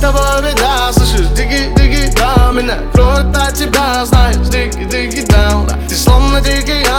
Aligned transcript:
тобой 0.00 0.42
беда 0.42 0.90
Слышишь, 0.92 1.28
диги-диги, 1.36 2.12
да 2.16 2.50
Меня 2.52 2.76
кроет 2.94 3.36
от 3.36 3.54
тебя, 3.54 4.04
знаешь, 4.06 4.48
диги 4.48 4.89
with 6.42 6.56
the 6.56 6.62
gang 6.64 6.89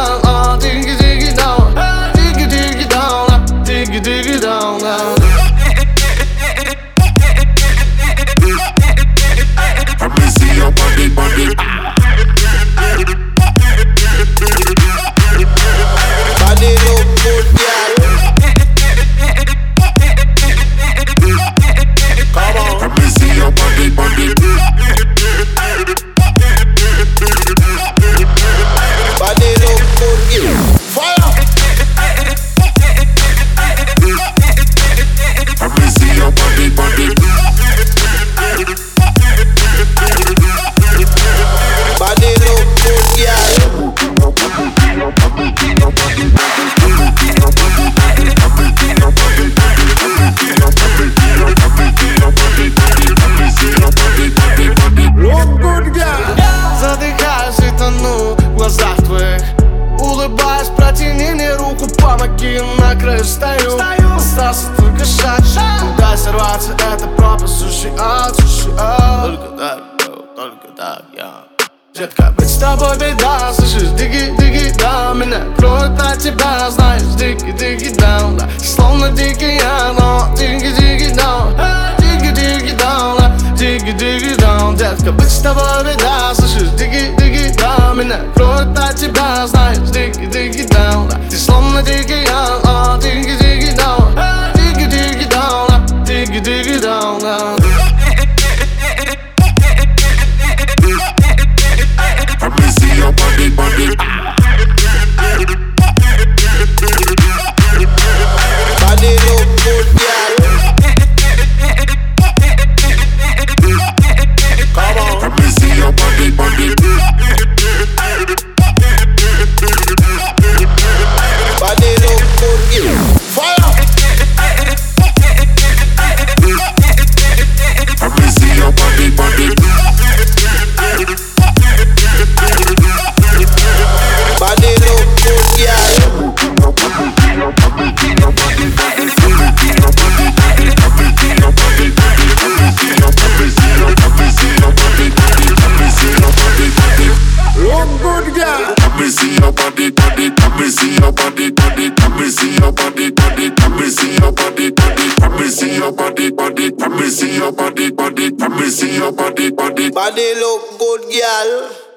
ноги 62.42 62.62
на 62.80 62.96
краю 63.00 63.24
стою, 63.24 63.78
Остался 64.16 64.68
только 64.78 65.06
шаг, 65.06 65.40
шаг. 65.46 65.82
Куда 65.82 66.18
сорваться, 66.18 66.72
это 66.74 67.08
пропасть 67.08 67.60
Суши 67.60 67.92
ад, 68.00 68.36
суши 68.36 68.70
ад. 68.78 69.26
Только 69.26 69.58
так, 69.58 69.80
только 70.36 70.68
так, 70.76 71.04
я. 71.16 71.44
Детка, 71.94 72.34
быть 72.38 72.50
с 72.50 72.58
тобой 72.58 72.96
беда, 72.98 73.54
слышишь, 73.54 73.90
диги, 73.98 74.34
диги, 74.40 74.74
да 74.80 75.14
Меня 75.14 75.42
кроет 75.58 75.92
на 75.92 76.16
тебя, 76.16 76.70
знаешь, 76.72 77.04
диги, 77.18 77.52
диги, 77.52 77.94
да, 77.98 78.22
да. 78.40 78.50
Словно 78.58 79.10
дикий 79.12 79.58
я, 79.58 79.94
но 80.00 80.28
диги, 80.36 80.72
диги, 80.72 81.14
да. 81.14 81.96
Диги, 82.00 82.32
диги, 82.34 82.72
да, 82.78 83.16
да, 83.18 83.36
диги, 83.56 83.92
диги, 83.92 84.36
да. 84.40 84.72
Детка, 84.74 85.12
быть 85.12 85.30
с 85.30 85.42
тобой 85.42 85.84
беда, 85.84 86.34
слышишь, 86.34 86.70
диги, 86.78 87.14
диги, 87.18 87.54
да 87.58 87.94
Меня 87.94 88.20
кроет 88.34 88.68
на 88.68 88.94
тебя, 88.94 89.46
знаешь, 89.48 89.78
диги, 89.90 90.26
диги, 90.26 90.68
да, 90.72 90.94
да. 91.10 91.18
Ты 91.30 91.38
словно 91.38 91.82
дикий 91.84 92.21
Body 159.94 160.36
look 160.36 160.80
good, 160.80 161.02
girl. 161.12 161.91